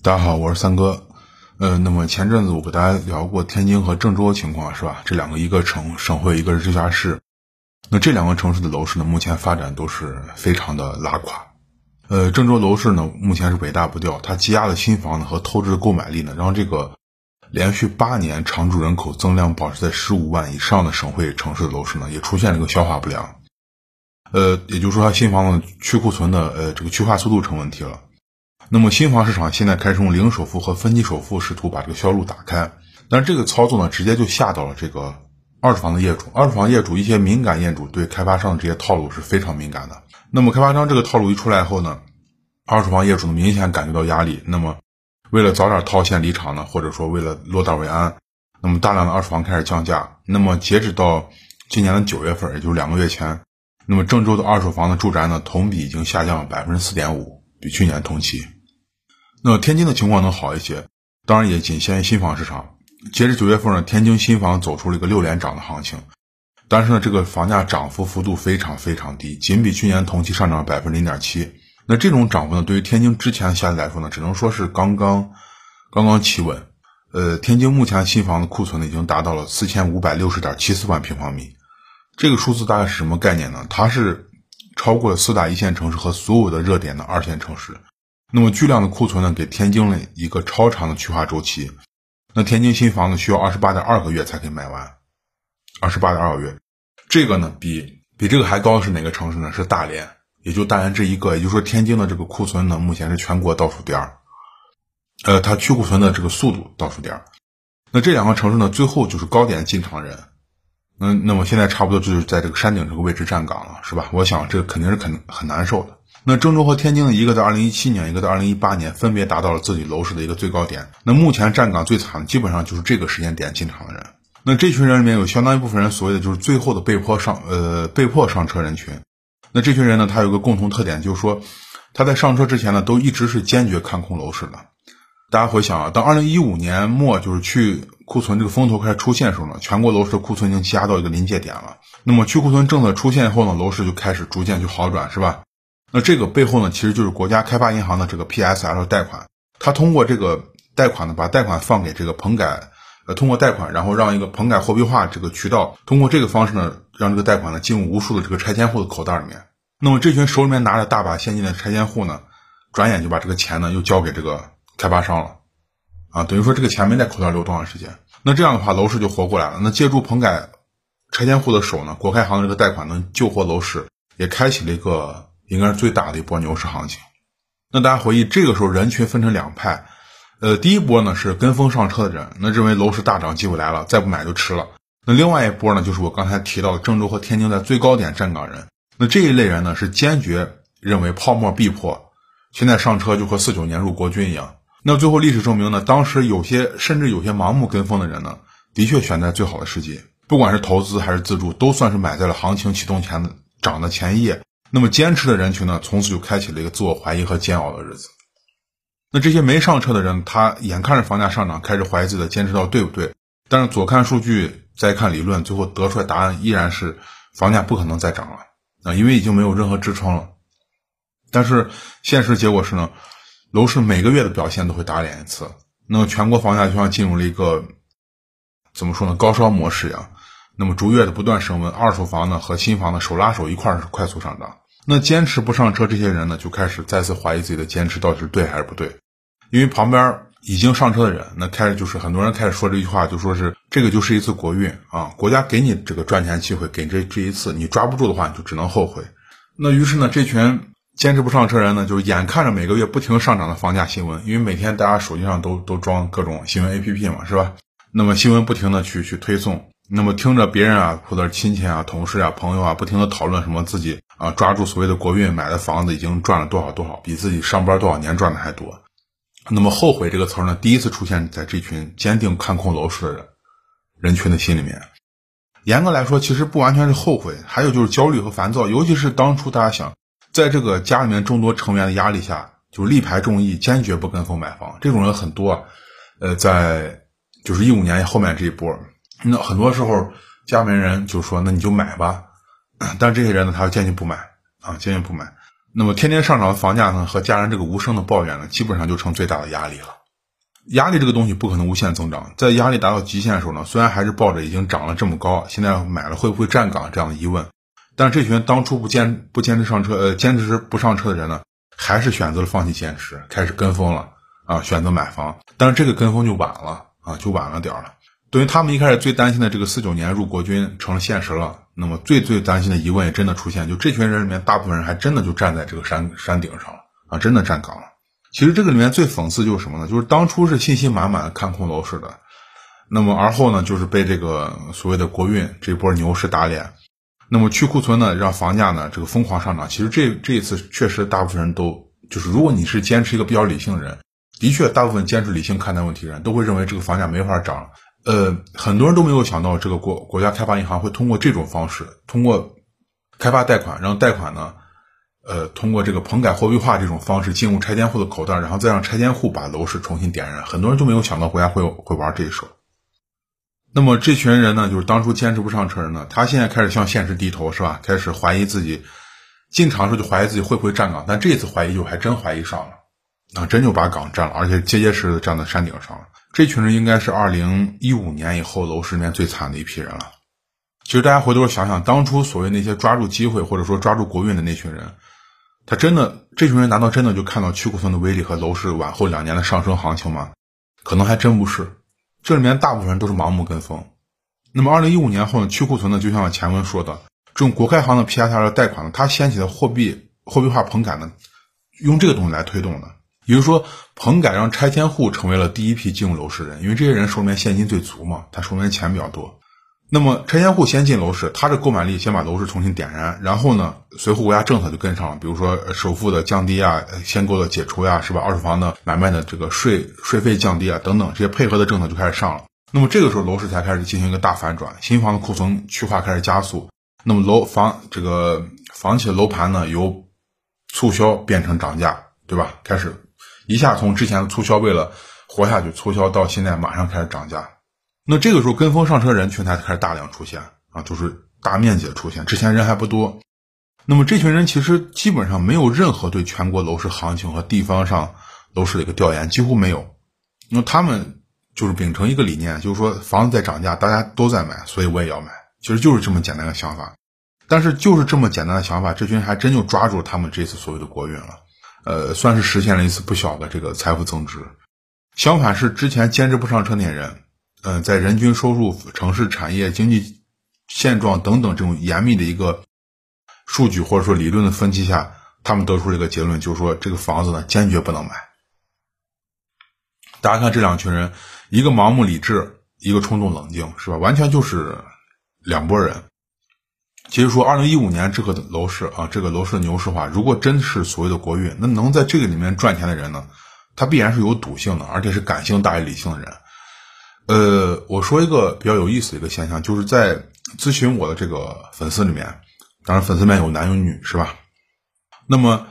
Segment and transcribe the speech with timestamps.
[0.00, 1.08] 大家好，我是三哥。
[1.58, 5.02] 呃，那么前阵子我给大家聊过天津和郑州的情况，是吧？
[5.04, 7.20] 这两个一个省省会，一个是直辖市。
[7.90, 11.48] 那这两个城市的楼市呢，目前发展都是非常的拉垮。
[12.06, 16.92] 呃，郑州楼市呢，目前是尾大不掉，它积压的新房呢和透支的购买力呢，让这个
[17.50, 23.40] 连续八年常住人口增量保持在十五万以上的省会城市的楼市呢，也出现了一个消化不良。
[24.30, 27.98] 呃，也就是说，它新房子去库存的呃这个去化速度成问题了。
[28.70, 32.72] 那么新房市场现在开始用零首付和分期首付试图把这个销路打开，
[33.08, 35.14] 但是这个操作呢，直接就吓到了这个
[35.60, 36.26] 二手房的业主。
[36.34, 40.02] 二手房业主一些敏感业主对开发商的这些套路是非常敏感的。
[40.30, 42.00] 那么开发商这个套路一出来后呢，
[42.66, 44.42] 二手房业主呢明显感觉到压力。
[44.44, 44.76] 那么
[45.30, 48.16] 为了早点套现离场呢，或者说为了落袋为安，
[48.60, 50.18] 那么大量的二手房开始降价。
[50.26, 51.30] 那么截止到
[51.70, 53.40] 今年的九月份，也就是两个月前，
[53.86, 58.44] 那么郑州的二手房的住宅呢，同比已经下降了百分之四点五，比去年同期。
[59.42, 60.86] 那天津的情况能好一些，
[61.24, 62.74] 当然也仅限于新房市场。
[63.12, 66.00] 截至九月份呢，天津新房走出了一个六连涨的行情，
[66.66, 71.52] 但是呢，这个房价涨幅幅度非常非常低，仅比去年同期上涨了百分之零点七。
[71.86, 75.30] 那这种涨幅呢，对于天津之前的夏季来说呢，只能说是刚刚
[75.92, 76.66] 刚刚企稳。
[77.12, 81.54] 呃，天津目前新房的库存呢，已经达到了四千五百六十点七四万平方米，
[82.16, 83.64] 这个数字大概是什么概念呢？
[83.70, 84.28] 它是
[84.76, 87.78] 超过了四大一线城市和所有的热点的二线城市。
[88.30, 91.70] 那么巨量的库存呢，给天津了一个超长的去化周期。
[92.34, 94.96] 那天津新房子需要二十八点二个月才可以卖完，
[95.80, 96.58] 二十八点二个月，
[97.08, 99.50] 这个呢比比这个还高的是哪个城市呢？
[99.52, 100.08] 是大连，
[100.42, 101.36] 也就大连这一个。
[101.36, 104.18] 也就是说，天津的这个库存呢，目前是全国倒数第二。
[105.24, 107.24] 呃，它去库存的这个速度倒数第二。
[107.90, 110.18] 那这两个城市呢，最后就是高点进场人。
[111.00, 114.10] 嗯，那么现在差不多就是在这个山顶这个位置站岗了，是吧？
[114.12, 115.97] 我想这个肯定是肯很难受的。
[116.28, 120.88] 那郑州和天津的一个在二零一七年，一个在二零一八年，分别达到了自己楼市的一个最高点。
[121.02, 124.04] 那目前站岗最惨的，基本上就是这个时间点进场的人。
[124.42, 128.92] 那这群人里面有相当一部分人，所谓的就是最后的被迫上，呃，被迫上车人群。
[129.52, 131.40] 那这群人呢，他有个共同特点，就是说
[131.94, 134.52] 他在上车之前呢，都一直是坚决看空楼市的。
[135.30, 141.78] 大家回想啊，当二零一五年末就是去库存这个风头开始出现的时候呢，全国楼市的库存已经积压到一个临界点了。
[142.04, 145.40] 那么去库存政策出现后呢，楼市就开始逐渐去好转，是吧？
[145.90, 149.26] 那这个背后呢，其实就是国家开发银行的这个 PSL 贷款，
[149.58, 150.44] 它通过这个
[150.74, 152.70] 贷款呢，把贷款放给这个棚改，
[153.06, 159.44] 呃，通过贷款，然后让一个棚改货币化这个渠道，通过这个方式呢，让这个贷款呢进入无数的这个拆迁户的口袋里面。
[159.80, 162.20] 那么这群手里面拿着大把现金的拆迁户呢，
[162.72, 165.36] 转眼就把这个钱呢又交给这个开发商了，
[166.10, 167.98] 啊，等于说这个钱没在口袋留多长时间。
[168.22, 169.58] 那这样的话，楼市就活过来了。
[169.62, 170.50] 那借助棚改
[171.12, 173.86] 拆迁户的手呢，国开行的这个贷款能救活楼市，
[174.18, 175.24] 也开启了一个。
[175.48, 177.00] 应该是最大的一波牛市行情。
[177.70, 179.86] 那大家回忆，这个时候人群分成两派，
[180.40, 184.68] 呃，第一波呢是跟风上车的人，那认为楼市大涨机会来了，再不买就迟了。
[185.06, 188.66] 那另外一波呢，就是我刚才提到的郑州和天津在最高点站岗人。
[188.96, 192.10] 那这一类人呢，是坚决认为泡沫必破，
[192.52, 194.56] 现在上车就和四九年入国军一样。
[194.82, 198.38] 那最后历史证明呢，当时有些甚至有些盲目跟风的人呢，
[198.74, 203.30] 的确选在最好的时机，不管是投资还是自住，都算是买在了行情启动前的
[203.60, 204.40] 涨的前一夜。
[204.70, 208.08] 那么坚持的人群呢，从此就开启了一个自我怀疑和煎熬的日子。
[209.10, 213.14] 那这些没上车的人，他眼看着房价上涨，开始怀疑自己的坚持到对不对。
[213.48, 216.98] 但是左看数据，再看理论，最后得出来答案依然是
[217.34, 218.40] 房价不可能再涨了
[218.82, 220.28] 啊，因为已经没有任何支撑了。
[221.30, 221.70] 但是
[222.02, 222.90] 现实结果是呢，
[223.50, 225.50] 楼市每个月的表现都会打脸一次。
[225.86, 227.64] 那么全国房价就像进入了一个
[228.74, 230.12] 怎么说呢，高烧模式一样。
[230.58, 234.56] 那么逐月的不断升温，二手房呢和新房呢手拉手一块儿是快速上涨。
[234.86, 238.96] 那坚持不上车这些人呢，就开始再次怀疑自己的坚持到底是对还是不对。
[239.50, 249.04] 因为旁边已经上车的人，那开始就是很多人开始说这句话，就说是这个就是一次国运啊，国家给你这个赚钱机会，给这这一次你抓不住的话，你就只能后悔。
[249.56, 250.60] 那于是呢，这群
[250.96, 257.52] 坚持不上车人呢，就眼看着每个月不停上涨的房价新闻，因为每天大家手机上都都装各种新闻 APP 嘛，是吧？
[257.92, 259.68] 那么新闻不停的去去推送。
[259.90, 268.82] 那么听着别人啊，或者亲戚啊、同事啊、朋友啊，不停的讨论什么自己啊抓住所谓的国运买的房子已经赚了多少多少，比自己上班多少年赚的还多。
[269.48, 273.26] 那么后悔这个词儿呢，第一次出现在这群坚定看空楼市的人
[273.98, 274.82] 人群的心里面。
[275.64, 278.68] 严格来说，其实不完全是后悔，还有就是焦虑和烦躁。
[278.68, 279.94] 尤其是当初大家想，
[280.32, 285.66] 在这个家里面众多成员的压力下，就力排众议，坚决不跟风买房，这种人很多。
[286.20, 287.00] 呃，在
[287.42, 288.78] 就是一五年后面这一波。
[289.22, 290.12] 那很多时候，
[290.46, 292.24] 家里面人就说：“那你就买吧。”
[292.98, 294.16] 但这些人呢，他坚决不买
[294.60, 295.34] 啊，坚决不买。
[295.74, 299.96] 那么天天上涨的房价呢，和家人这个无声的抱怨呢，基本上就成最大的压力了。
[300.72, 307.46] 压力这个东西不可能无限增长，在压力达到极限的时候呢，虽然还是抱着已经涨了这么高，现在买了会不会站岗这样的疑问，
[307.96, 311.40] 但是这群当初不坚不坚持上车，呃，坚持不上车的人呢，
[311.76, 314.10] 还是选择了放弃坚持，开始跟风了
[314.46, 315.38] 啊，选择买房。
[315.56, 317.94] 但是这个跟风就晚了啊，就晚了点了。
[318.30, 327.82] 对于他们一开始最担心的这个四九年入国军成了现实了，那么最最担心的疑问也真的出现，就这群人里面大部分人还真的就站在这个山山顶上了啊，真的站岗了。
[328.30, 329.88] 其实这个里面最讽刺就是什么呢？
[329.88, 332.18] 就是当初是信心满满的看空楼市的，
[332.90, 336.74] 那么而后呢，就是被这个所谓的国运这波牛市打脸，
[337.30, 339.70] 那么去库存呢，让房价呢这个疯狂上涨。
[339.70, 343.96] 其实这这一次确实大部分人都就是，如果你是坚持一个比较理性的人，
[344.38, 347.70] 的确大部分坚持理性看待问题的人都会认为这个房价没法涨。
[348.08, 352.56] 呃，很多人都没有想到这个国国家开发银行会通过这种方式，通过
[353.18, 354.54] 开发贷款，让贷款呢。
[355.26, 362.48] 呃，通过这个棚改货币化这种方式进入拆迁户的口袋，然后再让拆迁户把楼市重新点燃，很多人就没有想到国家会会玩这一手。
[363.74, 367.78] 那么这群人呢，就是当初坚持不上车人呢，他现在开始向现实低头，是吧？
[367.82, 368.84] 开始怀疑自己，
[369.50, 376.06] 进场时候就怀疑自己会不会站岗，但这次怀疑就还真怀疑上了，啊，真就把岗占了，而且结结实实的站在山顶上了。
[376.38, 380.12] 这群人应该是二零一五年以后楼市里面最惨的一批人了。
[380.84, 384.94] 其实大家回头想想，当初所谓那些抓住机会或者说抓住国运的那群人。
[385.66, 390.30] 他真的，这群人难道真的就看到去库存的威力和楼市往后两年的上升行情吗？
[390.84, 391.72] 可能还真不是，
[392.22, 393.84] 这里面大部分人都是盲目跟风。
[394.52, 395.48] 那么，二零一五年后呢？
[395.48, 397.00] 去库存呢，就像前文说的，
[397.34, 401.10] 这种国开行的 P S R 贷款呢，它掀起的货币货币化棚改呢，
[401.80, 402.94] 用这个东西来推动的。
[403.28, 409.38] 比如说，棚改让拆迁户成为了第一批进入楼市人，因为这些人手里面现金最足嘛，他手里面钱比较多。
[409.90, 418.22] 那么拆迁户先进楼市，他的购买力先把楼市重新点燃，然后呢，随后国家政策就跟上了，比如说首付的降低啊，限购的解除呀，是吧？
[418.22, 422.44] 二手房的买卖的这个税税费降低啊，等等这些配合的政策就开始上了。
[422.72, 426.70] 那么这个时候楼市才开始进行一个大反转，新房的库存去化开始加速，
[427.04, 430.06] 那么楼房这个房企的楼盘呢，由
[430.72, 432.54] 促销变成涨价，对吧？
[432.64, 433.04] 开始
[433.48, 434.92] 一下从之前的促销为了
[435.26, 437.48] 活下去促销，到现在马上开始涨价。
[438.04, 442.26] 那这个时候跟风上车人群才开始大量出现啊，就是大面积的出现。
[442.26, 443.20] 之前人还不多，
[443.86, 448.14] 那么这群人其实基本上没有任何对全国楼市行情和地方上
[448.52, 449.94] 楼市的一个调研，几乎没有。
[450.50, 451.22] 那他们
[451.54, 455.30] 就是秉承一个理念，就是说房子在涨价，大家都在买，所以我也要买，
[455.62, 456.94] 其实就是这么简单的想法。
[457.48, 461.40] 但是就是这么简单的想法，这群人还真就抓住他们这次所谓的国运了，
[461.88, 464.46] 呃，算是实现了一次不小的这个财富增值。
[465.16, 467.24] 相反是之前坚持不上车那人。
[467.62, 470.22] 嗯，在人均收入、城市产业经济
[470.68, 472.62] 现状等等这种严密的一个
[473.46, 478.10] 数据或者说理论的分析下，他们得出了一个结论，就是说这个房子呢坚决不能买。
[480.20, 481.10] 大家看这两群人，
[481.48, 483.96] 一个盲目理智，一个冲动冷静，是吧？
[483.96, 484.76] 完全就是
[485.38, 486.04] 两拨人。
[487.10, 493.26] 其实说，二零一五年这个楼市啊，这个楼市的牛市化，如果真是所谓的国运，那能在这个里面赚钱的人呢，
[493.74, 496.28] 他必然是有赌性的，而且是感性大于理性的人。
[497.26, 500.22] 呃，我说一个比较有意思的一个现象，就是在
[500.58, 502.26] 咨询我的这个粉丝里面，
[502.84, 504.34] 当然粉丝里面有男有女，是吧？
[505.26, 505.66] 那么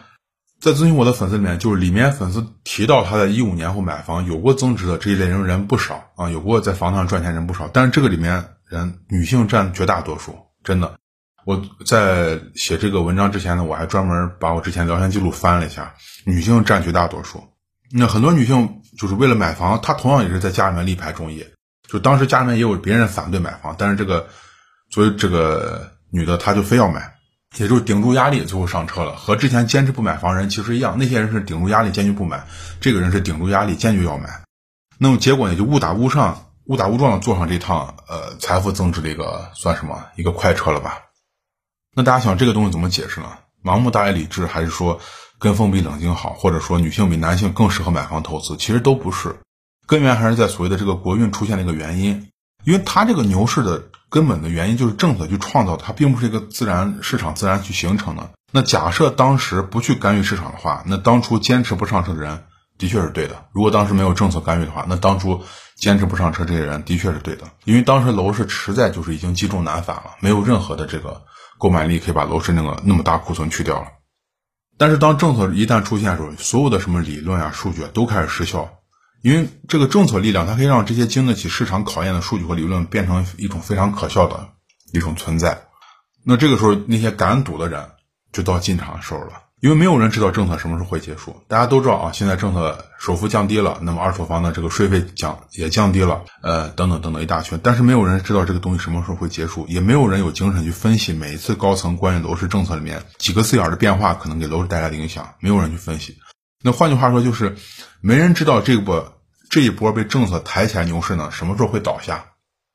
[0.59, 10.97] 在咨询我的粉丝里面，就是里面粉丝提到他在一五年后买房有过增值的这一类人人不少啊，有过在房子上赚钱人不少，但是这个里面人女性占绝大多数，真的。
[11.47, 15.93] 我在写这个文章之前呢，我还专门把我之前聊天记录翻了一下，
[16.25, 17.41] 女性占绝大多数。
[17.89, 21.45] 那很多女性就是为了买房，她同样也是在家里面力排众议。
[21.87, 24.27] 就当时家里面也有别人反对买房，但是这个
[24.91, 27.13] 作为这个女的，她就非要买，
[27.55, 29.15] 也就是顶住压力最后上车了。
[29.15, 32.45] 和之前坚持不买房人其实一样，那些人是顶住压力坚决不买，
[32.81, 34.41] 这个人是顶住压力坚决要买。
[34.97, 41.03] 那么结果呢，就误打误上、误打误撞的坐上这趟呃财富增值的一个算什么一个快车了吧？
[41.97, 43.27] 那大家想这个东西怎么解释呢？
[43.63, 44.99] 盲目大于理智，还是说？
[45.39, 49.35] 跟风比冷静好，或者说女性比男性更适合买房投资，其实都不是，
[49.87, 52.29] 根源还是在所谓的这个国运出现的一个原因，
[52.65, 58.29] 因为它这个牛市的根本的原因就是政策去创造，它并不是一个自然市场自然去形成的。
[58.51, 62.43] 那假设当时不去干预市场的话，那当初坚持不上车的人
[62.77, 63.45] 的确是对的。
[63.53, 65.43] 如果当时没有政策干预的话，那当初
[65.79, 71.23] 坚持不上车这些人的确是对的，因为当时楼市实在就是已经积重难返了，没有任何的这个
[71.59, 73.87] 购买力可以把楼市那个那么大库存去掉了。
[74.79, 78.79] 但是当政策一旦出现的时候，所有的什么理论啊、数据啊都开始失效，
[79.21, 84.49] 因为这个政策力量它可以让这些经得起市场考验的数据和理论变成一种非常可笑的
[84.93, 85.67] 一种存在。
[86.23, 87.89] 那这个时候，那些敢赌的人
[88.31, 91.35] 就到进场的时候了因为没有人知道政策什么时候会结束。
[91.47, 97.59] 大家都知道啊，现在政策首付降低了，那么二手房的这个税费降也降低了，呃，等等等等一大圈。
[97.63, 106.15] 但是没有人知道这个东西什么时候会结束，也没有人有精神去分析每一次高层关于楼市政策里面几个字眼的变化可能给楼市带来的影响，没有人去分析。
[106.63, 107.55] 那换句话说，就是
[107.99, 109.13] 没人知道这波
[109.49, 112.25] 这一波被政策抬起来牛市呢什么时候会倒下。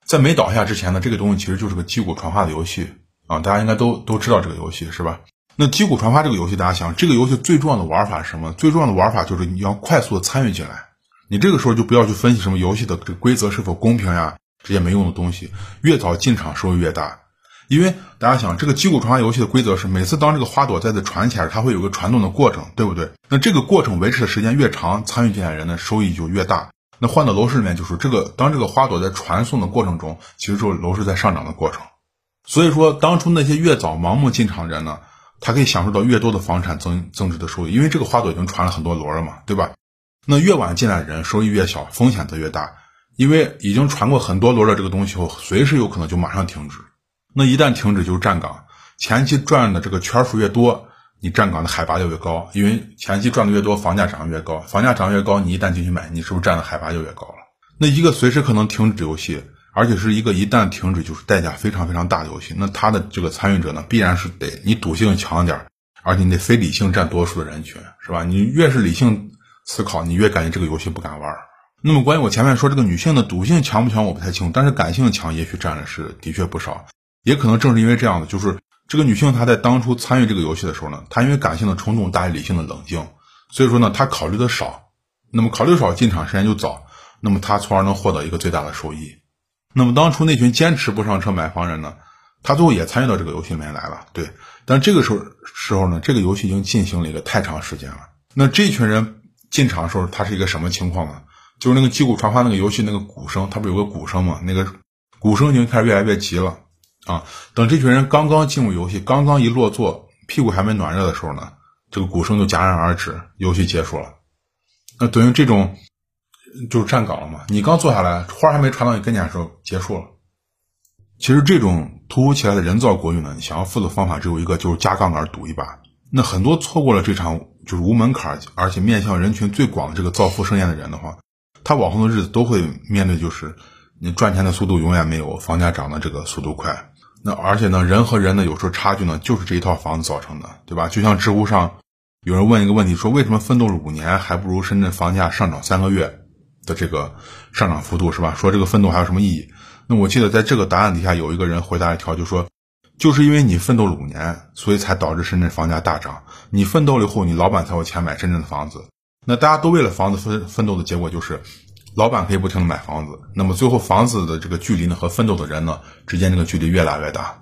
[0.05, 2.89] 在没倒下之前呢，这个东西其实就是个击鼓传花的游戏
[3.29, 5.21] 啊，大家应该都都知道这个游戏是吧？
[5.56, 8.52] 那击鼓传花这个游戏，大家想，这个游戏最重要的玩法是什么？
[8.54, 10.87] 最重要的玩法就是你要快速的参与进来。
[11.28, 15.50] 你这个时候就不要去分析什么游戏的这个规则是否公平呀，这些没用的东西。
[15.82, 17.21] 越早进场收益越大，
[17.68, 23.11] 因为大家想，这个击鼓传花游戏的规则是，每次当这个花朵再次传起来，它会有个传动的过程，对不对？
[23.28, 26.71] 那这个过程维持的时间越长，参与进来人的收益就越大。
[26.99, 31.82] 那换到楼市里面，就是这个当这个花朵在传送的过程中，其实就是楼市在上涨的过程。
[32.47, 34.99] 所以说，当初那些越早盲目进场的人呢？
[35.45, 39.73] 他可以享受到越多的房产增增值的收益，因为这个花朵已经传了很多轮了嘛，对吧？
[40.25, 42.75] 那越晚进来的人收益越小，风险则越大，
[43.17, 46.79] 因为已经传过很多轮的这个东西后，随时有可能就马上停止。
[47.35, 48.67] 那一旦停止就是站岗，
[48.99, 50.87] 前期赚的这个圈数越多，
[51.21, 57.35] 你站岗的海拔就越高，因为前期赚的越多，房价涨得越高，房价涨得越高，你一旦进去买，你是不是站的海拔就越高了？
[57.79, 59.43] 那一个随时可能停止游戏。
[59.75, 65.67] 而且是一个一旦停止就是代价非常非常大的游戏，那他的这个参与者呢，必然是得你赌性强点儿，
[66.02, 68.23] 而且你得非理性占多数的人群，是吧？
[68.23, 69.33] 你越是理性
[69.64, 71.35] 思考，你越感觉这个游戏不敢玩。
[71.83, 76.87] 那么关于我前面说这个女性的赌性强不强，我不太清楚，但是感性强也许占的是的确不少，
[77.23, 83.09] 也可能正是因为这样的，就是这个女性她在当初参与这个游戏的时候呢，她因为感性的冲动大于理性的冷静，
[83.50, 84.91] 所以说呢，她考虑的少，
[85.33, 86.85] 那么考虑少进场时间就早，
[87.21, 89.22] 那么她从而能获得一个最大的收益。
[89.75, 91.95] 那么当初那群坚持不上车买房人呢，
[92.43, 94.31] 他最后也参与到这个游戏里面来了，对。
[94.64, 95.19] 但这个时候
[95.55, 97.99] 时候呢，这个游戏已经进行了一个太长时间了。
[98.35, 101.23] 那这群人进场的时候，他是一个什么情况呢？
[101.59, 104.41] 就是那个击鼓传花那个游戏那个鼓声，它不有个鼓声吗？
[104.45, 104.67] 那个
[105.19, 106.59] 鼓声已经开始越来越急了
[107.07, 107.25] 啊。
[107.55, 111.52] 等这群人刚刚进入游戏，刚刚一落座，屁股还没暖热的时候呢，
[111.91, 114.14] 这个鼓声就戛然而止，游戏结束了。
[115.00, 115.76] 那等于这种。
[116.71, 120.04] 就是站岗了嘛，你刚坐下来，花还没传到你跟前的时候结束了。
[121.18, 125.78] 其实这种突如其来的人造国运呢，你想要富的方法只有一个，就是加杠杆赌一把。
[126.11, 131.16] 那很多错过了这场就是无门槛而且面向人群最广的这个造富盛宴的人的话，
[131.64, 133.54] 他往后的日子都会面对就是
[134.00, 136.90] 你赚钱的速度永远没有房价涨的这个速度快。
[137.25, 140.88] 那而且呢，人和人呢有时候差距呢，就是这一套房子造成的，对吧？
[140.88, 141.78] 就像知乎上
[142.25, 146.18] 有人问一个问题，说为什么奋斗了五年还不如深圳房价上涨三个月？
[146.66, 147.14] 的这个
[147.52, 148.35] 上涨幅度是吧？
[148.37, 149.49] 说这个奋斗还有什么意义？
[149.87, 152.47] 那我记得在这个答案底下有一个人回答一条，就说
[152.99, 156.23] 就是因为你奋斗了五年，所以才导致深圳房价大涨。
[156.50, 158.85] 你奋斗了以后，你老板才有钱买深圳的房子。
[159.26, 161.40] 那大家都为了房子奋奋斗的结果就是，
[161.95, 163.21] 老板可以不停的买房子。
[163.35, 167.38] 那么最后房子的这个距离呢，和奋斗的人呢之间这个距离越拉越大。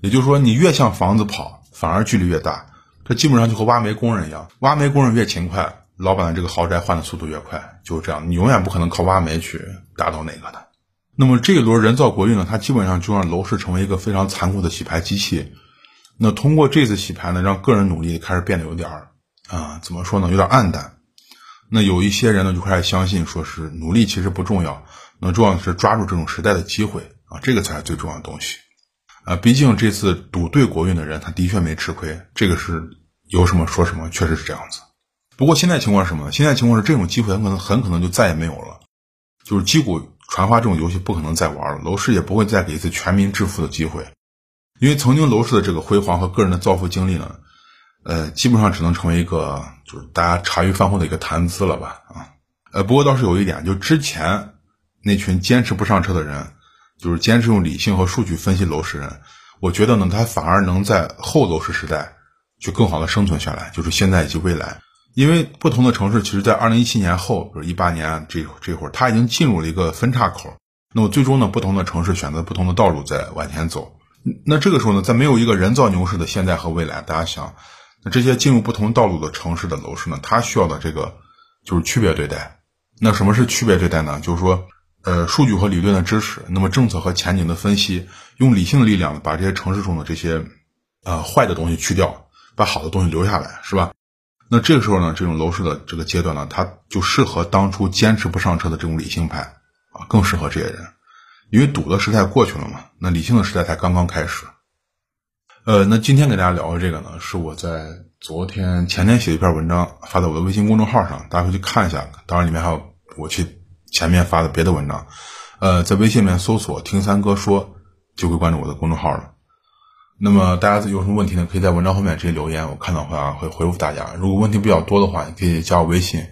[0.00, 2.66] 也就是说，你越向房子跑，反而距离越大。
[3.06, 5.83] 这基本上就和挖煤工人一样，挖煤工人越勤快。
[5.96, 9.64] 老板的这个豪宅换的速度越快，就是这样，你永远不可能靠挖煤去
[9.96, 10.68] 达到那个的。
[11.16, 15.52] 那么这一轮人造国运呢，它基本上就让楼市成为一个非常残酷的洗牌机器。
[16.18, 19.08] 那通过这次洗牌呢，让个人努力开始变得有点儿
[19.48, 20.96] 啊，怎么说呢，有点暗淡。
[21.70, 24.84] 那有一些人呢就开始相信，说是努力其实不重要，
[25.20, 28.58] 那重要的是抓住这种时代的机会啊，这个才是最重要的东西。
[29.24, 32.82] 啊，毕竟这次赌对国运的人，他的确没吃亏，这个是
[33.28, 34.80] 有什么说什么，确实是这样子。
[35.36, 36.32] 不过现在情况是什么呢？
[36.32, 38.80] 现在情况是这种机会很可能很可能就再也没有了，
[39.44, 44.06] 就是击鼓传花这种游戏不可能再玩了，楼市也不会再给一次全民致富的机会，
[44.80, 47.34] 因为曾经楼市的这个辉煌和个人的造富经历呢，
[48.04, 52.30] 呃，基本上只能成为一个就是大家茶余饭后的一个谈资了吧啊，
[52.72, 54.54] 呃，不过倒是有一点，就之前
[55.02, 56.46] 那群坚持不上车的人，
[56.98, 59.20] 就是坚持用理性和数据分析楼市人，
[59.60, 62.14] 我觉得呢，他反而能在后楼市时代
[62.60, 64.80] 去更好的生存下来，就是现在以及未来。
[65.14, 70.56] 因为不同的城市，其实，在二零一七年后，比如一八年这这会儿，它已经进入了一个分岔口。
[70.92, 73.96] 那么最终呢，不同的城市选择不同的道路在往前走。
[74.44, 77.54] 那这个时候呢，在没有一个人造牛市的现在和未来，大家想，
[78.02, 81.14] 那这些进入不同道路的城市的楼市呢，它需要的这个
[81.64, 82.60] 就是区别对待。
[83.00, 84.20] 那什么是区别对待呢？
[84.20, 84.66] 就是说，
[85.02, 90.44] 呃，数据和理论的支持，那么政策和前景的分析，用理性的力量把这些城市中的这些
[91.04, 93.92] 呃坏的东西去掉，把好的东西留下来，是吧？
[94.48, 99.40] 那这个时候呢，这种楼市的这个阶段呢，它就适合当初坚持不上车的这种理性派
[99.92, 100.86] 啊，更适合这些人，
[101.50, 104.44] 因为赌的时代过去了嘛，那理性的时代才刚刚开始。
[105.64, 107.88] 呃，那今天给大家聊的这个呢，是我在
[108.20, 112.06] 昨天前天写一篇文章发在我的微信公众号上，大家可以去看一下。
[112.26, 112.82] 当然里面还有
[113.16, 113.46] 我去
[113.90, 115.06] 前面发的别的文章。
[115.60, 117.76] 呃，在微信里面搜索“听三哥说”，
[118.14, 119.33] 就会关注我的公众号了。
[120.16, 121.46] 那么大家有什么问题呢？
[121.50, 124.14] 可以在文章后面直接留言，我看到的话会回复大家。
[124.16, 126.26] 如果问题比较多的话，你可以加我微信，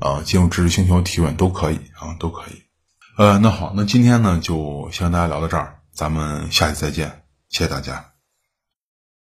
[0.00, 2.62] 啊，进入知识星球提问都可以啊，都可以。
[3.16, 8.17] 呃，那好，那今天呢就先跟大家聊到这儿，咱们下期再见，谢谢大家。